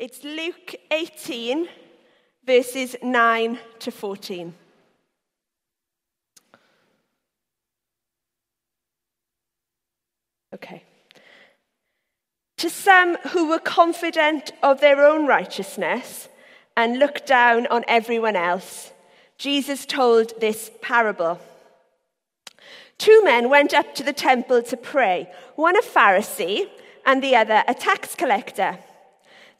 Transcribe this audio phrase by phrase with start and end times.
[0.00, 1.68] It's Luke 18,
[2.46, 4.54] verses 9 to 14.
[10.54, 10.84] Okay.
[12.58, 16.28] To some who were confident of their own righteousness
[16.76, 18.92] and looked down on everyone else,
[19.36, 21.40] Jesus told this parable.
[22.98, 26.68] Two men went up to the temple to pray, one a Pharisee
[27.04, 28.78] and the other a tax collector.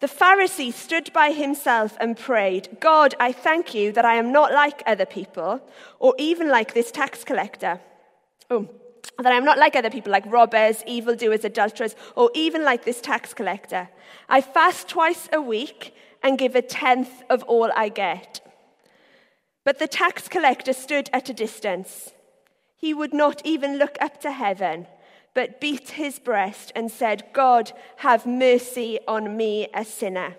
[0.00, 4.52] The Pharisee stood by himself and prayed, God, I thank you that I am not
[4.52, 5.60] like other people,
[5.98, 7.80] or even like this tax collector.
[8.48, 8.68] Oh,
[9.18, 13.00] that I am not like other people, like robbers, evildoers, adulterers, or even like this
[13.00, 13.88] tax collector.
[14.28, 18.40] I fast twice a week and give a tenth of all I get.
[19.64, 22.12] But the tax collector stood at a distance.
[22.76, 24.86] He would not even look up to heaven,
[25.34, 30.36] but beat his breast and said, God, have mercy on me, a sinner.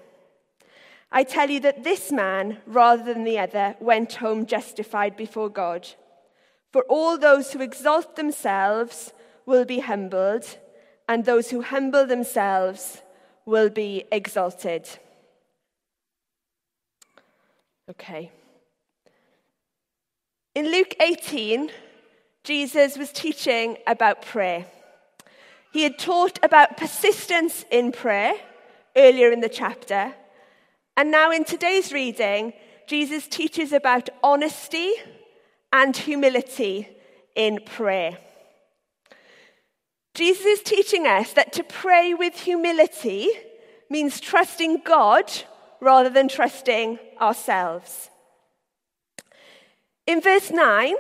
[1.11, 5.87] I tell you that this man, rather than the other, went home justified before God.
[6.71, 9.13] For all those who exalt themselves
[9.45, 10.57] will be humbled,
[11.07, 13.01] and those who humble themselves
[13.45, 14.87] will be exalted.
[17.89, 18.31] Okay.
[20.53, 21.71] In Luke 18,
[22.43, 24.65] Jesus was teaching about prayer.
[25.71, 28.33] He had taught about persistence in prayer
[28.95, 30.13] earlier in the chapter.
[30.97, 32.53] And now in today's reading,
[32.87, 34.93] Jesus teaches about honesty
[35.71, 36.89] and humility
[37.35, 38.17] in prayer.
[40.15, 43.29] Jesus is teaching us that to pray with humility
[43.89, 45.31] means trusting God
[45.79, 48.09] rather than trusting ourselves.
[50.05, 50.95] In verse 9,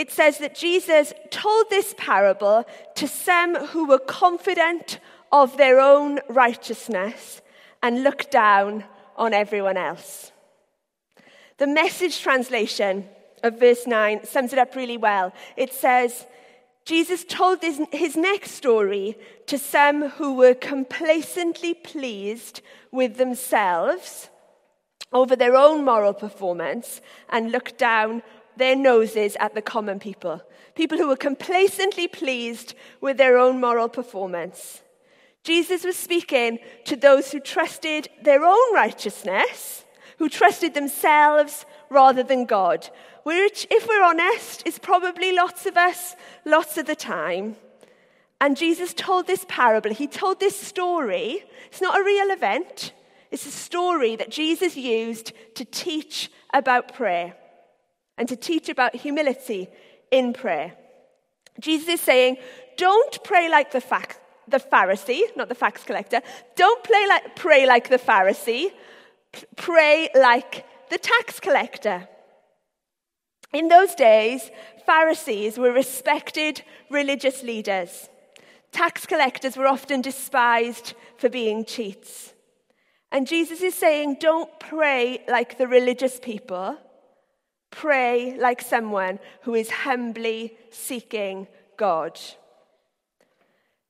[0.00, 4.98] it says that Jesus told this parable to some who were confident
[5.30, 7.42] of their own righteousness
[7.82, 8.84] and looked down
[9.16, 10.32] on everyone else.
[11.58, 13.10] The message translation
[13.42, 15.34] of verse 9 sums it up really well.
[15.58, 16.26] It says,
[16.86, 19.18] Jesus told this, his next story
[19.48, 24.30] to some who were complacently pleased with themselves
[25.12, 28.22] over their own moral performance and looked down
[28.60, 30.40] their noses at the common people.
[30.74, 34.82] People who were complacently pleased with their own moral performance.
[35.42, 39.84] Jesus was speaking to those who trusted their own righteousness,
[40.18, 42.88] who trusted themselves rather than God,
[43.24, 47.56] which, if we're honest, is probably lots of us, lots of the time.
[48.40, 51.44] And Jesus told this parable, he told this story.
[51.66, 52.92] It's not a real event,
[53.30, 57.34] it's a story that Jesus used to teach about prayer
[58.20, 59.66] and to teach about humility
[60.10, 60.74] in prayer.
[61.58, 62.36] Jesus is saying,
[62.76, 66.20] don't pray like the, fact, the Pharisee, not the fax collector.
[66.54, 68.72] Don't like, pray like the Pharisee.
[69.56, 72.06] Pray like the tax collector.
[73.54, 74.50] In those days,
[74.84, 78.10] Pharisees were respected religious leaders.
[78.70, 82.34] Tax collectors were often despised for being cheats.
[83.10, 86.76] And Jesus is saying, don't pray like the religious people.
[87.70, 92.18] Pray like someone who is humbly seeking God.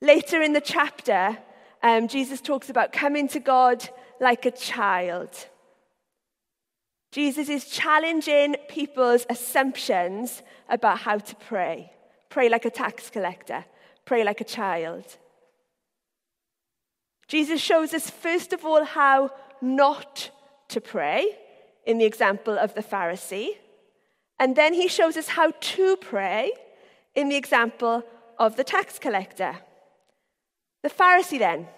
[0.00, 1.38] Later in the chapter,
[1.82, 3.88] um, Jesus talks about coming to God
[4.20, 5.30] like a child.
[7.12, 11.92] Jesus is challenging people's assumptions about how to pray.
[12.28, 13.64] Pray like a tax collector,
[14.04, 15.04] pray like a child.
[17.26, 19.30] Jesus shows us, first of all, how
[19.60, 20.30] not
[20.68, 21.36] to pray
[21.84, 23.50] in the example of the Pharisee.
[24.40, 26.52] And then he shows us how to pray
[27.14, 28.02] in the example
[28.38, 29.58] of the tax collector.
[30.82, 31.68] The Pharisee, then.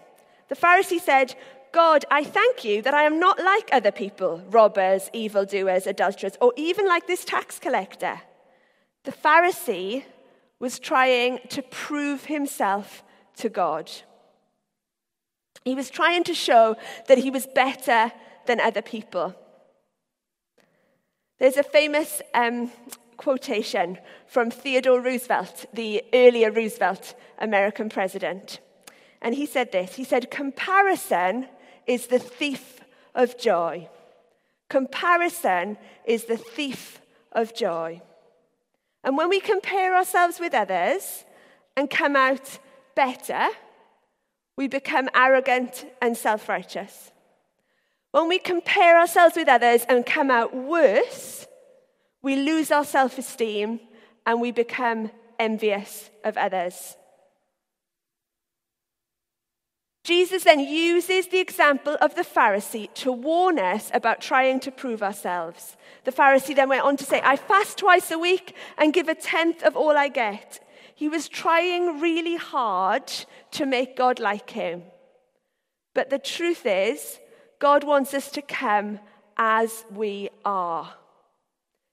[0.49, 1.35] The Pharisee said,
[1.73, 6.53] God, I thank you that I am not like other people, robbers, evildoers, adulterers, or
[6.57, 8.21] even like this tax collector.
[9.03, 10.05] The Pharisee
[10.61, 13.03] was trying to prove himself
[13.39, 13.91] to God.
[15.65, 16.77] He was trying to show
[17.09, 18.13] that he was better
[18.47, 19.35] than other people.
[21.43, 22.71] There's a famous um,
[23.17, 23.99] quotation
[24.29, 28.61] from Theodore Roosevelt, the earlier Roosevelt American president.
[29.21, 31.49] And he said this He said, Comparison
[31.85, 32.85] is the thief
[33.17, 33.89] of joy.
[34.71, 37.01] Comparison is the thief
[37.33, 38.01] of joy.
[39.03, 41.25] And when we compare ourselves with others
[41.77, 42.61] and come out
[42.95, 43.49] better,
[44.57, 47.12] we become arrogant and self righteous.
[48.13, 51.47] When we compare ourselves with others and come out worse,
[52.23, 53.81] we lose our self esteem
[54.27, 56.97] and we become envious of others.
[60.05, 65.03] Jesus then uses the example of the Pharisee to warn us about trying to prove
[65.03, 65.77] ourselves.
[66.05, 69.15] The Pharisee then went on to say, I fast twice a week and give a
[69.15, 70.61] tenth of all I get.
[70.95, 73.11] He was trying really hard
[73.53, 74.83] to make God like him.
[75.95, 77.21] But the truth is,
[77.63, 78.99] God wants us to come
[79.37, 80.95] as we are,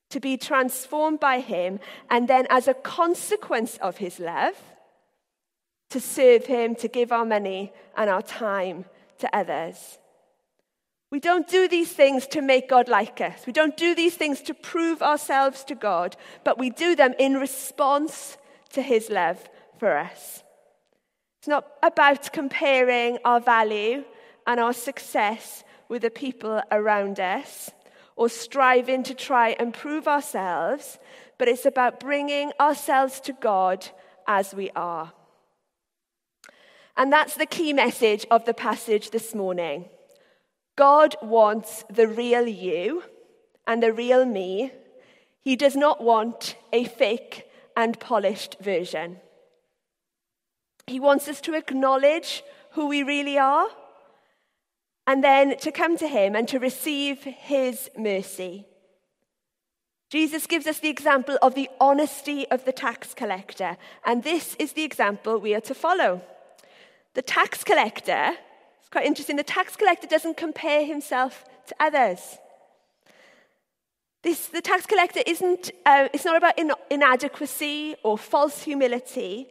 [0.09, 1.79] to be transformed by Him,
[2.09, 4.55] and then as a consequence of His love,
[5.91, 8.85] to serve Him, to give our money and our time
[9.19, 9.99] to others.
[11.11, 13.45] We don't do these things to make God like us.
[13.45, 17.35] We don't do these things to prove ourselves to God, but we do them in
[17.35, 18.39] response
[18.73, 20.41] to His love for us.
[21.37, 24.03] It's not about comparing our value
[24.45, 27.71] and our success with the people around us
[28.15, 30.99] or striving to try and prove ourselves,
[31.37, 33.87] but it's about bringing ourselves to God
[34.27, 35.13] as we are.
[36.97, 39.85] And that's the key message of the passage this morning.
[40.75, 43.03] God wants the real you
[43.65, 44.71] and the real me.
[45.41, 47.45] He does not want a fake
[47.75, 49.21] and polished version.
[50.87, 53.67] He wants us to acknowledge who we really are
[55.09, 58.67] and then to come to him and to receive his mercy.
[60.11, 63.75] Jesus gives us the example of the honesty of the tax collector,
[64.05, 66.21] and this is the example we are to follow.
[67.15, 68.37] The tax collector,
[68.79, 72.37] it's quite interesting, the tax collector doesn't compare himself to others.
[74.21, 79.47] This, the tax collector isn't, uh, it's not about in, inadequacy or false humility.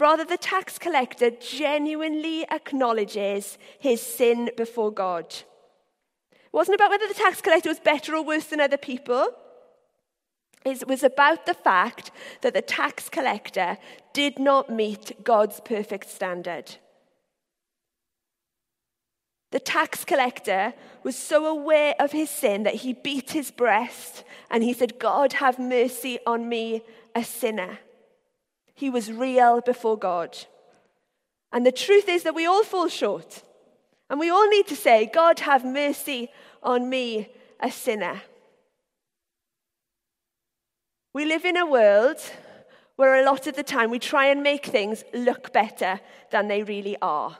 [0.00, 5.26] Rather, the tax collector genuinely acknowledges his sin before God.
[6.32, 9.28] It wasn't about whether the tax collector was better or worse than other people.
[10.64, 12.10] It was about the fact
[12.40, 13.76] that the tax collector
[14.14, 16.76] did not meet God's perfect standard.
[19.50, 24.62] The tax collector was so aware of his sin that he beat his breast and
[24.62, 27.80] he said, God, have mercy on me, a sinner.
[28.80, 30.38] He was real before God.
[31.52, 33.42] And the truth is that we all fall short.
[34.08, 36.30] And we all need to say, God, have mercy
[36.62, 37.28] on me,
[37.60, 38.22] a sinner.
[41.12, 42.20] We live in a world
[42.96, 46.00] where a lot of the time we try and make things look better
[46.30, 47.36] than they really are.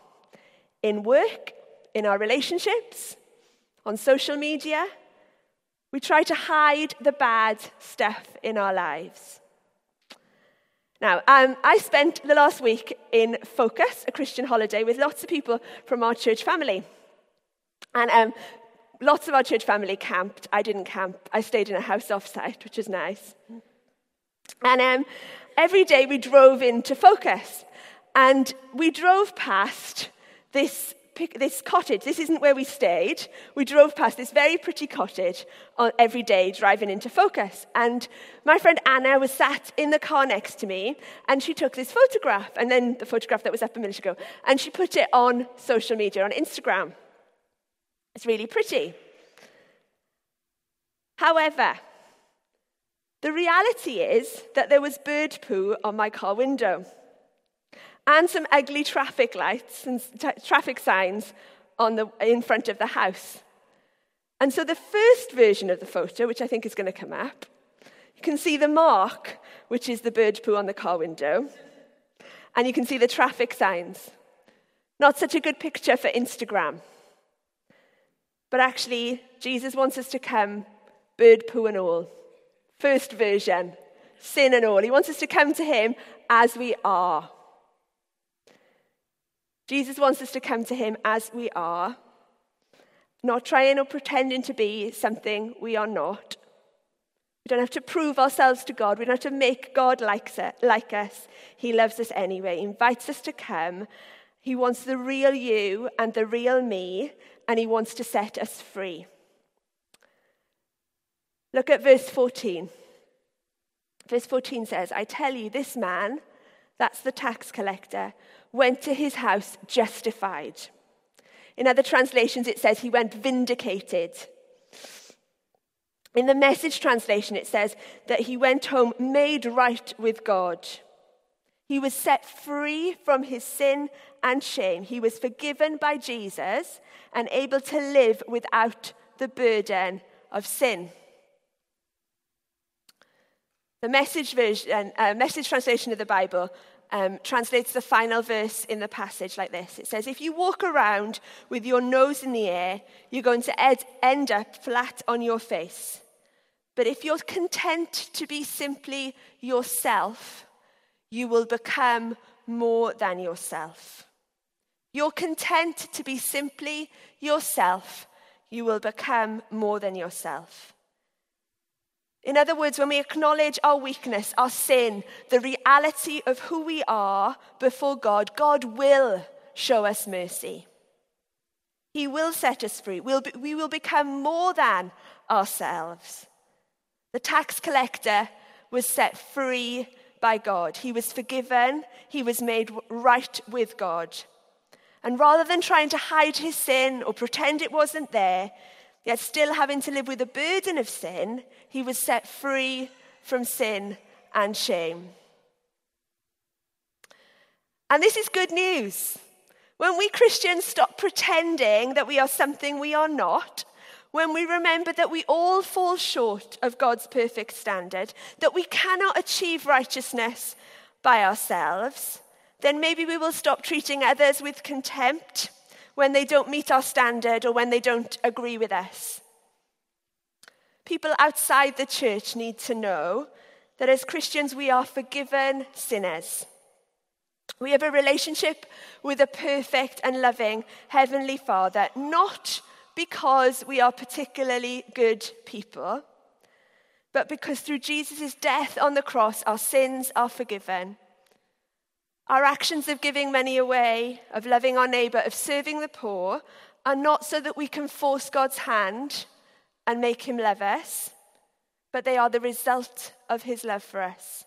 [0.82, 1.52] In work,
[1.94, 3.16] in our relationships,
[3.86, 4.84] on social media,
[5.90, 9.40] we try to hide the bad stuff in our lives.
[11.00, 15.30] Now, um, I spent the last week in Focus, a Christian holiday, with lots of
[15.30, 16.84] people from our church family.
[17.94, 18.34] And um,
[19.00, 20.46] lots of our church family camped.
[20.52, 21.16] I didn't camp.
[21.32, 23.34] I stayed in a house offsite, which was nice.
[24.62, 25.06] And um,
[25.56, 27.64] every day we drove into Focus.
[28.14, 30.10] And we drove past
[30.52, 30.94] this
[31.38, 32.04] this cottage.
[32.04, 33.28] This isn't where we stayed.
[33.54, 35.46] We drove past this very pretty cottage
[35.78, 37.66] on, every day driving into Focus.
[37.74, 38.06] And
[38.44, 40.96] my friend Anna was sat in the car next to me
[41.28, 44.16] and she took this photograph and then the photograph that was up a minute ago
[44.46, 46.92] and she put it on social media, on Instagram.
[48.14, 48.94] It's really pretty.
[51.16, 51.74] However,
[53.22, 56.86] the reality is that there was bird poo on my car window
[58.06, 61.32] and some ugly traffic lights and t- traffic signs
[61.78, 63.42] on the, in front of the house.
[64.40, 67.12] And so the first version of the photo, which I think is going to come
[67.12, 67.46] up,
[68.16, 71.48] you can see the mark, which is the bird poo on the car window,
[72.56, 74.10] and you can see the traffic signs.
[74.98, 76.80] Not such a good picture for Instagram.
[78.50, 80.66] But actually, Jesus wants us to come
[81.16, 82.10] bird poo and all.
[82.78, 83.74] First version,
[84.18, 84.82] sin and all.
[84.82, 85.94] He wants us to come to him
[86.28, 87.30] as we are.
[89.70, 91.96] Jesus wants us to come to him as we are,
[93.22, 96.36] not trying or pretending to be something we are not.
[97.44, 98.98] We don't have to prove ourselves to God.
[98.98, 100.32] We don't have to make God like,
[100.92, 101.28] us.
[101.56, 102.56] He loves us anyway.
[102.56, 103.86] He invites us to come.
[104.40, 107.12] He wants the real you and the real me,
[107.46, 109.06] and he wants to set us free.
[111.54, 112.70] Look at verse 14.
[114.08, 116.18] Verse 14 says, I tell you, this man,
[116.76, 118.14] that's the tax collector,
[118.52, 120.60] went to his house justified.
[121.56, 124.12] In other translations, it says he went vindicated.
[126.14, 127.76] In the message translation, it says
[128.08, 130.66] that he went home made right with God.
[131.68, 133.90] He was set free from his sin
[134.24, 134.82] and shame.
[134.82, 136.80] He was forgiven by Jesus
[137.12, 140.00] and able to live without the burden
[140.32, 140.90] of sin.
[143.82, 146.50] The message version, uh, message translation of the Bible
[146.92, 150.62] um, translates the final verse in the passage like this It says, If you walk
[150.64, 155.22] around with your nose in the air, you're going to ed- end up flat on
[155.22, 156.00] your face.
[156.76, 160.46] But if you're content to be simply yourself,
[161.10, 162.16] you will become
[162.46, 164.06] more than yourself.
[164.92, 168.08] You're content to be simply yourself,
[168.50, 170.74] you will become more than yourself.
[172.22, 176.82] In other words, when we acknowledge our weakness, our sin, the reality of who we
[176.86, 179.24] are before God, God will
[179.54, 180.66] show us mercy.
[181.92, 183.00] He will set us free.
[183.00, 184.92] We'll be, we will become more than
[185.30, 186.26] ourselves.
[187.12, 188.28] The tax collector
[188.70, 189.88] was set free
[190.20, 190.76] by God.
[190.76, 191.84] He was forgiven.
[192.08, 194.16] He was made right with God.
[195.02, 198.52] And rather than trying to hide his sin or pretend it wasn't there,
[199.04, 202.90] yet still having to live with the burden of sin, he was set free
[203.22, 203.96] from sin
[204.34, 205.10] and shame.
[207.88, 209.18] And this is good news.
[209.78, 213.64] When we Christians stop pretending that we are something we are not,
[214.10, 219.18] when we remember that we all fall short of God's perfect standard, that we cannot
[219.18, 220.56] achieve righteousness
[221.02, 222.20] by ourselves,
[222.60, 225.50] then maybe we will stop treating others with contempt
[225.94, 229.20] when they don't meet our standard or when they don't agree with us.
[230.84, 233.28] People outside the church need to know
[233.78, 236.46] that as Christians, we are forgiven sinners.
[237.60, 238.66] We have a relationship
[239.02, 242.60] with a perfect and loving Heavenly Father, not
[242.94, 246.02] because we are particularly good people,
[247.12, 250.96] but because through Jesus' death on the cross, our sins are forgiven.
[252.30, 256.42] Our actions of giving money away, of loving our neighbour, of serving the poor,
[256.86, 259.26] are not so that we can force God's hand
[259.84, 261.10] and make him love us,
[261.92, 264.44] but they are the result of his love for us.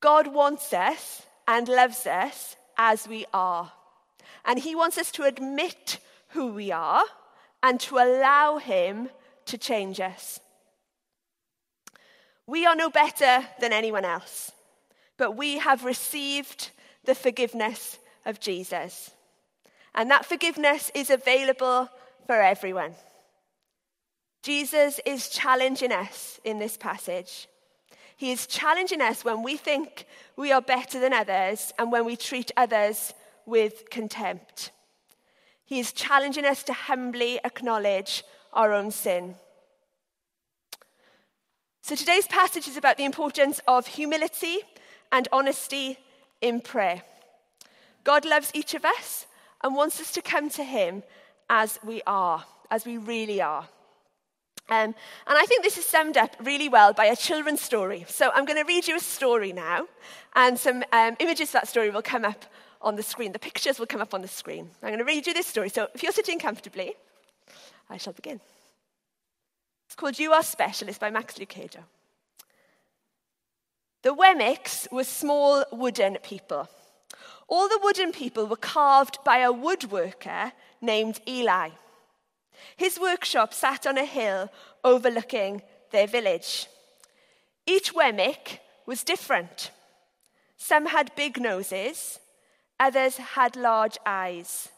[0.00, 3.72] God wants us and loves us as we are.
[4.44, 7.04] And he wants us to admit who we are
[7.62, 9.08] and to allow him
[9.46, 10.40] to change us.
[12.46, 14.52] We are no better than anyone else
[15.16, 16.70] but we have received
[17.04, 19.10] the forgiveness of Jesus.
[19.94, 21.88] And that forgiveness is available
[22.26, 22.94] for everyone.
[24.42, 27.48] Jesus is challenging us in this passage.
[28.16, 30.06] He is challenging us when we think
[30.36, 33.12] we are better than others and when we treat others
[33.44, 34.70] with contempt.
[35.64, 39.34] He is challenging us to humbly acknowledge our own sin.
[41.82, 44.58] So today's passage is about the importance of humility
[45.12, 45.98] and honesty
[46.40, 47.02] in prayer.
[48.04, 49.26] God loves each of us
[49.62, 51.02] and wants us to come to Him
[51.50, 53.68] as we are, as we really are.
[54.68, 54.94] Um,
[55.26, 58.04] and I think this is summed up really well by a children's story.
[58.08, 59.86] So I'm going to read you a story now,
[60.34, 62.44] and some um, images of that story will come up
[62.82, 63.32] on the screen.
[63.32, 64.70] The pictures will come up on the screen.
[64.82, 65.68] I'm going to read you this story.
[65.68, 66.94] So if you're sitting comfortably,
[67.88, 68.40] I shall begin.
[69.86, 70.88] It's called You Are Special.
[70.88, 71.78] It's by Max Lucado.
[74.06, 76.68] The Wemmicks were small wooden people.
[77.48, 81.70] All the wooden people were carved by a woodworker named Eli.
[82.76, 84.48] His workshop sat on a hill
[84.84, 85.60] overlooking
[85.90, 86.68] their village.
[87.66, 89.72] Each Wemmick was different.
[90.56, 92.20] Some had big noses,
[92.78, 94.68] others had large eyes.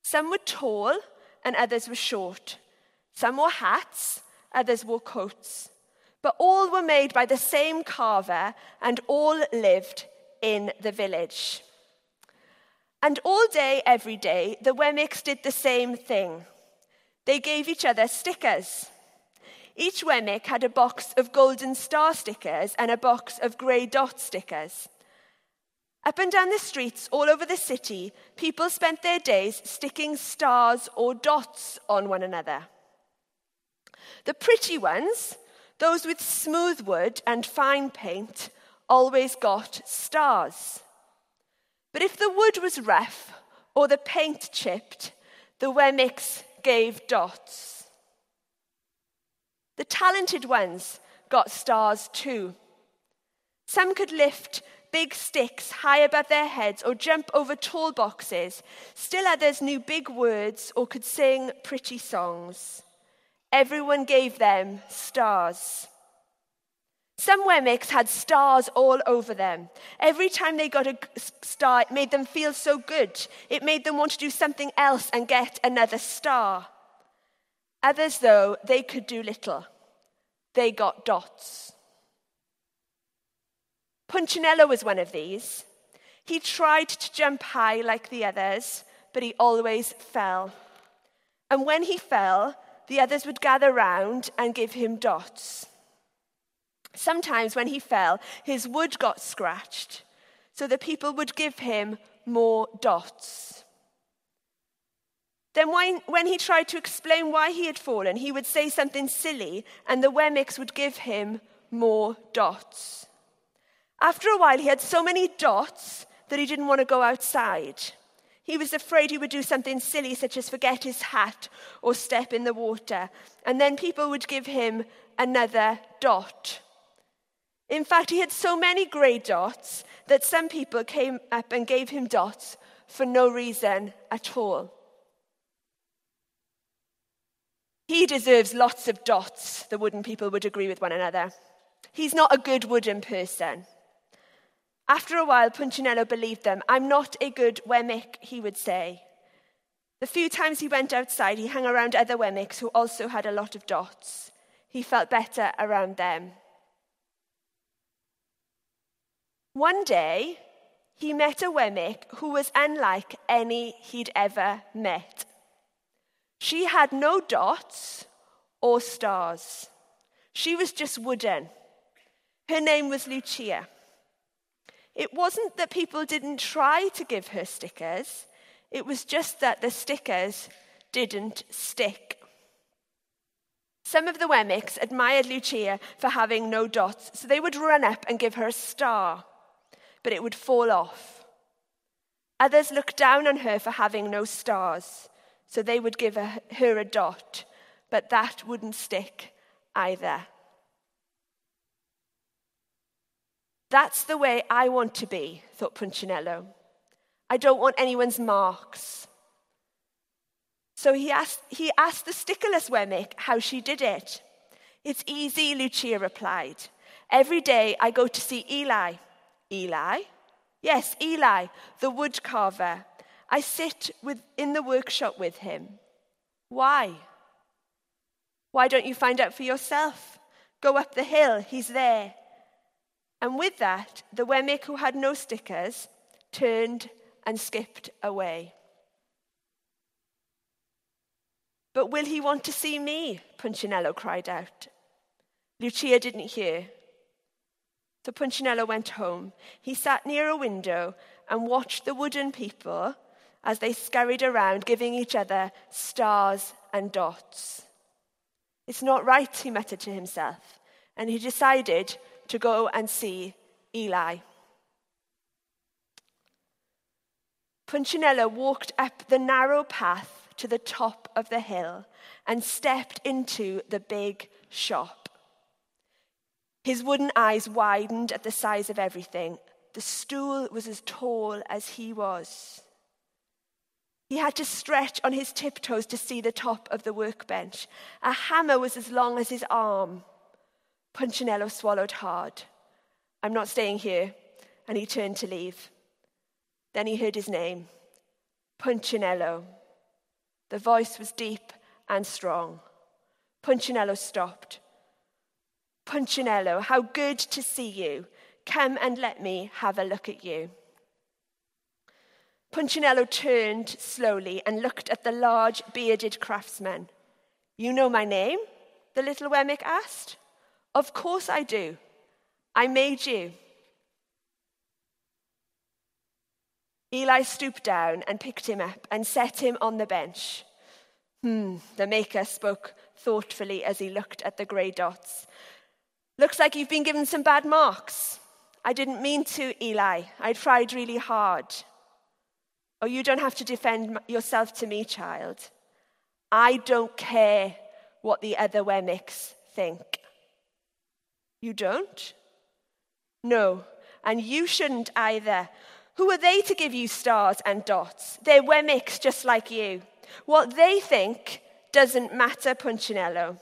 [0.00, 0.94] Some were tall
[1.44, 2.56] and others were short.
[3.12, 4.22] Some wore hats,
[4.54, 5.68] others wore coats.
[6.22, 10.06] But all were made by the same carver, and all lived
[10.40, 11.62] in the village.
[13.02, 16.44] And all day, every day, the Wemmicks did the same thing.
[17.24, 18.86] They gave each other stickers.
[19.74, 24.20] Each Wemmick had a box of golden star stickers and a box of grey dot
[24.20, 24.88] stickers.
[26.04, 30.88] Up and down the streets all over the city, people spent their days sticking stars
[30.96, 32.64] or dots on one another.
[34.24, 35.36] The pretty ones
[35.82, 38.50] those with smooth wood and fine paint
[38.88, 40.78] always got stars.
[41.92, 43.32] But if the wood was rough
[43.74, 45.10] or the paint chipped,
[45.58, 47.88] the Wemmicks gave dots.
[49.76, 52.54] The talented ones got stars too.
[53.66, 54.62] Some could lift
[54.92, 58.62] big sticks high above their heads or jump over tall boxes.
[58.94, 62.82] Still others knew big words or could sing pretty songs.
[63.52, 65.86] Everyone gave them stars.
[67.18, 69.68] Some Wemmicks had stars all over them.
[70.00, 70.98] Every time they got a
[71.42, 73.24] star, it made them feel so good.
[73.50, 76.66] It made them want to do something else and get another star.
[77.82, 79.66] Others, though, they could do little.
[80.54, 81.72] They got dots.
[84.08, 85.64] Punchinello was one of these.
[86.24, 90.52] He tried to jump high like the others, but he always fell.
[91.50, 92.56] And when he fell,
[92.88, 95.66] the others would gather round and give him dots.
[96.94, 100.02] Sometimes when he fell, his wood got scratched,
[100.52, 103.64] so the people would give him more dots.
[105.54, 109.64] Then, when, he tried to explain why he had fallen, he would say something silly,
[109.86, 113.06] and the Wemmicks would give him more dots.
[114.00, 117.80] After a while, he had so many dots that he didn't want to go outside.
[118.44, 121.48] He was afraid he would do something silly, such as forget his hat
[121.80, 123.08] or step in the water,
[123.46, 124.84] and then people would give him
[125.18, 126.60] another dot.
[127.68, 131.90] In fact, he had so many grey dots that some people came up and gave
[131.90, 132.56] him dots
[132.86, 134.72] for no reason at all.
[137.88, 141.32] He deserves lots of dots, the wooden people would agree with one another.
[141.92, 143.66] He's not a good wooden person.
[144.92, 146.60] After a while, Punchinello believed them.
[146.68, 149.00] I'm not a good Wemmick, he would say.
[150.00, 153.32] The few times he went outside, he hung around other Wemmicks who also had a
[153.32, 154.32] lot of dots.
[154.68, 156.32] He felt better around them.
[159.54, 160.38] One day,
[160.94, 165.24] he met a Wemmick who was unlike any he'd ever met.
[166.38, 168.04] She had no dots
[168.60, 169.70] or stars.
[170.34, 171.48] She was just wooden.
[172.50, 173.68] Her name was Lucia.
[174.94, 178.26] It wasn't that people didn't try to give her stickers,
[178.70, 180.48] it was just that the stickers
[180.92, 182.18] didn't stick.
[183.84, 188.06] Some of the Wemmicks admired Lucia for having no dots, so they would run up
[188.08, 189.24] and give her a star,
[190.02, 191.24] but it would fall off.
[192.40, 195.08] Others looked down on her for having no stars,
[195.46, 197.44] so they would give her a dot,
[197.90, 199.32] but that wouldn't stick
[199.74, 200.26] either.
[203.72, 206.44] That's the way I want to be, thought Punchinello.
[207.30, 209.08] I don't want anyone's marks.
[210.76, 214.20] So he asked, he asked the stickerless Wemmick how she did it.
[214.84, 216.56] It's easy, Lucia replied.
[217.10, 218.96] Every day I go to see Eli.
[219.50, 220.00] Eli?
[220.60, 221.46] Yes, Eli,
[221.80, 222.84] the wood carver.
[223.30, 225.78] I sit with, in the workshop with him.
[226.50, 226.92] Why?
[228.50, 230.18] Why don't you find out for yourself?
[230.60, 232.12] Go up the hill, he's there.
[233.22, 235.86] And with that, the Wemmick who had no stickers
[236.32, 236.90] turned
[237.24, 238.52] and skipped away.
[241.72, 243.20] But will he want to see me?
[243.38, 244.66] Punchinello cried out.
[245.60, 246.66] Lucia didn't hear.
[248.04, 249.32] So Punchinello went home.
[249.60, 250.96] He sat near a window
[251.30, 252.96] and watched the wooden people
[253.44, 257.62] as they scurried around, giving each other stars and dots.
[258.66, 260.58] It's not right, he muttered to himself,
[260.96, 261.96] and he decided
[262.28, 263.34] to go and see
[263.74, 264.18] Eli.
[267.66, 271.86] Punchinello walked up the narrow path to the top of the hill
[272.26, 275.08] and stepped into the big shop.
[276.64, 279.38] His wooden eyes widened at the size of everything.
[279.74, 282.62] The stool was as tall as he was.
[284.08, 287.66] He had to stretch on his tiptoes to see the top of the workbench.
[288.02, 290.04] A hammer was as long as his arm.
[290.92, 292.42] Punchinello swallowed hard.
[293.22, 294.14] I'm not staying here.
[294.68, 295.70] And he turned to leave.
[296.72, 297.68] Then he heard his name
[298.58, 299.44] Punchinello.
[300.50, 301.52] The voice was deep
[301.88, 302.60] and strong.
[303.42, 304.60] Punchinello stopped.
[305.84, 308.06] Punchinello, how good to see you.
[308.46, 310.50] Come and let me have a look at you.
[312.52, 316.88] Punchinello turned slowly and looked at the large bearded craftsman.
[317.56, 318.38] You know my name?
[318.94, 320.16] the little Wemmick asked.
[320.74, 321.76] Of course I do.
[322.54, 323.32] I made you.
[326.94, 330.44] Eli stooped down and picked him up and set him on the bench.
[331.22, 335.26] Hmm, the maker spoke thoughtfully as he looked at the grey dots.
[336.18, 338.18] Looks like you've been given some bad marks.
[338.64, 340.02] I didn't mean to, Eli.
[340.20, 341.46] I tried really hard.
[342.82, 345.38] Oh, you don't have to defend yourself to me, child.
[346.30, 347.56] I don't care
[348.02, 350.01] what the other Wemmicks think.
[351.42, 352.14] You don't?
[353.24, 353.64] No,
[354.04, 355.48] and you shouldn't either.
[355.96, 358.16] Who are they to give you stars and dots?
[358.24, 359.82] They're Wemmicks just like you.
[360.24, 363.38] What they think doesn't matter, Punchinello.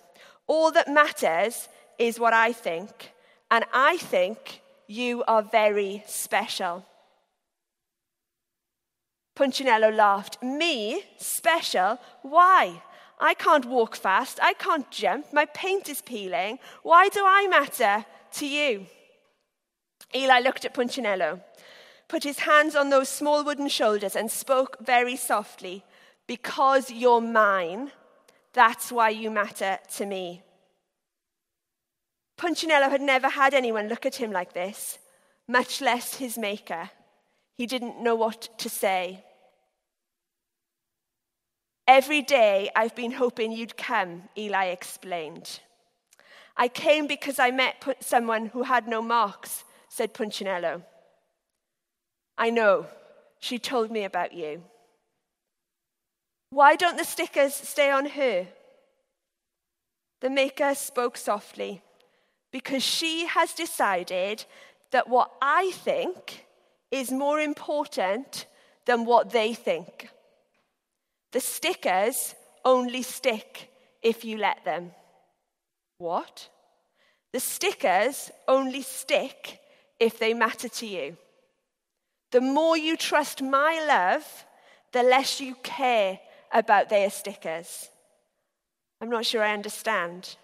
[0.47, 3.13] All that matters is what I think,
[3.51, 6.85] and I think you are very special.
[9.37, 10.43] Punchinello laughed.
[10.43, 11.03] Me?
[11.19, 11.99] Special?
[12.23, 12.83] Why?
[13.21, 14.41] I can't walk fast.
[14.43, 15.33] I can't jump.
[15.33, 16.59] My paint is peeling.
[16.83, 18.87] Why do I matter to you?
[20.15, 21.41] Eli looked at Punchinello,
[22.09, 25.85] put his hands on those small wooden shoulders, and spoke very softly
[26.27, 27.91] Because you're mine,
[28.53, 30.43] that's why you matter to me.
[32.37, 34.99] Punchinello had never had anyone look at him like this,
[35.47, 36.91] much less his maker.
[37.55, 39.25] He didn't know what to say.
[41.91, 45.59] Every day I've been hoping you'd come, Eli explained.
[46.57, 50.85] I came because I met someone who had no marks, said Punchinello.
[52.39, 52.87] I know,
[53.41, 54.63] she told me about you.
[56.51, 58.47] Why don't the stickers stay on her?
[60.21, 61.83] The maker spoke softly
[62.53, 64.45] because she has decided
[64.93, 66.47] that what I think
[66.93, 68.47] is more important
[68.87, 70.11] than what they think.
[71.33, 73.71] The stickers only stick
[74.03, 74.93] if you let them.
[75.99, 76.49] What?
[77.33, 79.61] The stickers only stick
[79.99, 81.17] if they matter to you.
[82.33, 84.47] The more you trust my love,
[84.93, 86.19] the less you care
[86.53, 87.89] about their stickers.
[89.01, 90.37] I'm not sure I understand.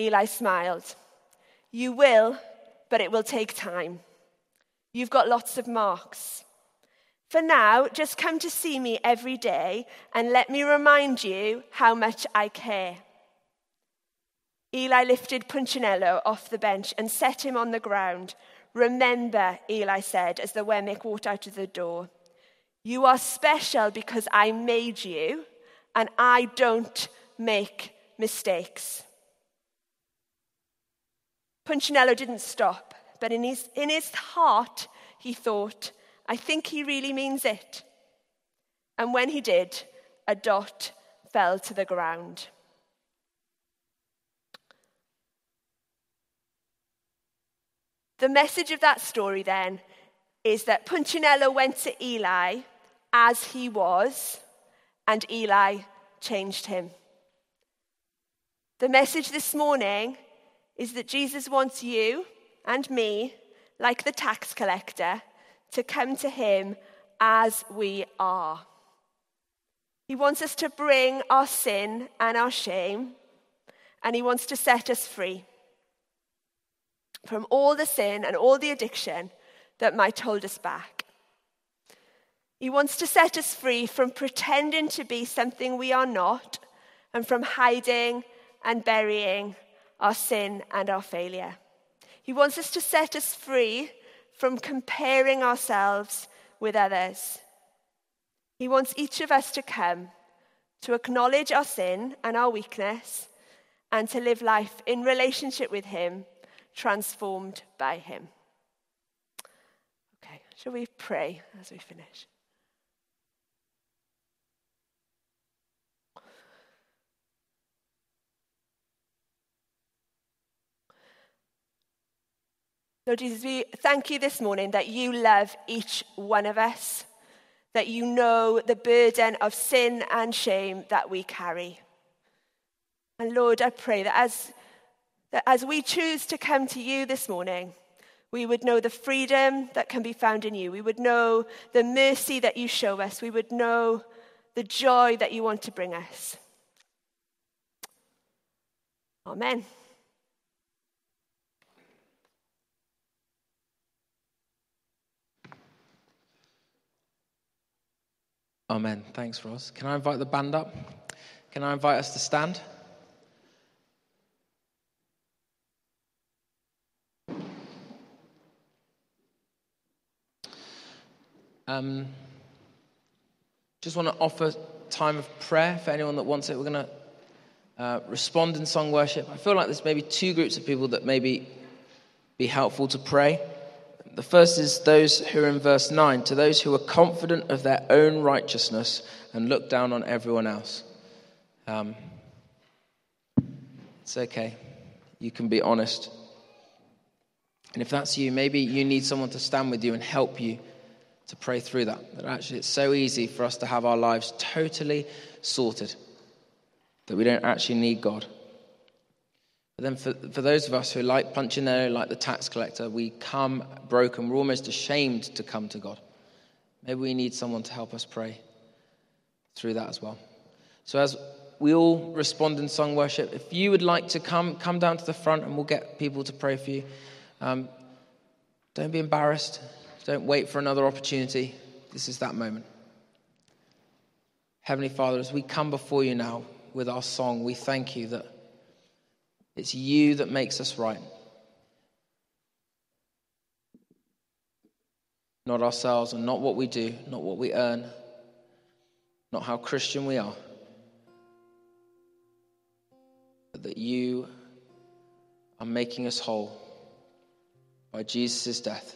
[0.00, 0.94] Eli smiled.
[1.70, 2.38] You will,
[2.88, 4.00] but it will take time.
[4.92, 6.44] You've got lots of marks.
[7.28, 11.94] For now, just come to see me every day and let me remind you how
[11.94, 12.96] much I care.
[14.74, 18.34] Eli lifted Punchinello off the bench and set him on the ground.
[18.72, 22.08] Remember, Eli said as the Wemmick walked out of the door,
[22.82, 25.44] you are special because I made you
[25.94, 29.02] and I don't make mistakes.
[31.66, 34.88] Punchinello didn't stop, but in his, in his heart,
[35.18, 35.92] he thought,
[36.28, 37.82] I think he really means it.
[38.98, 39.82] And when he did,
[40.26, 40.92] a dot
[41.32, 42.48] fell to the ground.
[48.18, 49.80] The message of that story then
[50.44, 52.60] is that Punchinello went to Eli
[53.12, 54.40] as he was,
[55.06, 55.78] and Eli
[56.20, 56.90] changed him.
[58.80, 60.16] The message this morning
[60.76, 62.26] is that Jesus wants you
[62.66, 63.34] and me,
[63.78, 65.22] like the tax collector,
[65.72, 66.76] to come to him
[67.20, 68.60] as we are.
[70.06, 73.12] He wants us to bring our sin and our shame,
[74.02, 75.44] and he wants to set us free
[77.26, 79.30] from all the sin and all the addiction
[79.78, 81.04] that might hold us back.
[82.58, 86.58] He wants to set us free from pretending to be something we are not
[87.14, 88.24] and from hiding
[88.64, 89.54] and burying
[90.00, 91.56] our sin and our failure.
[92.22, 93.90] He wants us to set us free
[94.38, 96.28] from comparing ourselves
[96.60, 97.38] with others.
[98.58, 100.08] He wants each of us to come
[100.82, 103.28] to acknowledge our sin and our weakness
[103.92, 106.24] and to live life in relationship with Him
[106.78, 108.28] transformed by him.
[110.22, 112.26] Okay, shall we pray as we finish?
[123.08, 127.06] Lord Jesus, we thank you this morning that you love each one of us,
[127.72, 131.80] that you know the burden of sin and shame that we carry.
[133.18, 134.52] And Lord, I pray that as
[135.30, 137.72] that as we choose to come to you this morning,
[138.30, 140.70] we would know the freedom that can be found in you.
[140.70, 143.22] We would know the mercy that you show us.
[143.22, 144.04] We would know
[144.54, 146.36] the joy that you want to bring us.
[149.26, 149.64] Amen.
[158.70, 159.02] Amen.
[159.14, 159.70] Thanks, Ross.
[159.70, 160.74] Can I invite the band up?
[161.52, 162.60] Can I invite us to stand?
[171.66, 172.06] Um,
[173.80, 174.52] just want to offer
[174.90, 176.56] time of prayer for anyone that wants it.
[176.56, 176.88] We're going to
[177.78, 179.30] uh, respond in song worship.
[179.30, 181.48] I feel like there's maybe two groups of people that maybe
[182.36, 183.40] be helpful to pray.
[184.18, 187.62] The first is those who are in verse 9, to those who are confident of
[187.62, 190.82] their own righteousness and look down on everyone else.
[191.68, 191.94] Um,
[194.02, 194.56] it's okay.
[195.20, 196.10] You can be honest.
[197.74, 200.58] And if that's you, maybe you need someone to stand with you and help you
[201.28, 202.16] to pray through that.
[202.16, 205.06] That actually it's so easy for us to have our lives totally
[205.42, 205.94] sorted
[207.06, 208.26] that we don't actually need God.
[209.78, 213.10] But then for, for those of us who like Punchinello, like the tax collector, we
[213.10, 214.28] come broken.
[214.28, 216.00] We're almost ashamed to come to God.
[216.84, 218.40] Maybe we need someone to help us pray
[219.54, 220.18] through that as well.
[220.84, 221.16] So as
[221.60, 225.06] we all respond in song worship, if you would like to come, come down to
[225.06, 226.82] the front and we'll get people to pray for you.
[227.40, 227.68] Um,
[228.74, 229.60] Don't be embarrassed.
[230.06, 231.54] Don't wait for another opportunity.
[231.92, 232.66] This is that moment.
[234.62, 236.42] Heavenly Father, as we come before you now
[236.74, 238.37] with our song, we thank you that
[239.58, 241.00] it's you that makes us right.
[245.46, 247.84] Not ourselves and not what we do, not what we earn,
[249.32, 250.34] not how Christian we are,
[253.50, 254.28] but that you
[255.58, 256.56] are making us whole
[257.90, 258.94] by Jesus' death.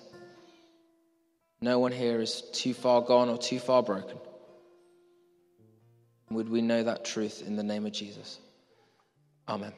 [1.61, 4.19] No one here is too far gone or too far broken.
[6.31, 8.39] Would we know that truth in the name of Jesus?
[9.49, 9.73] Amen.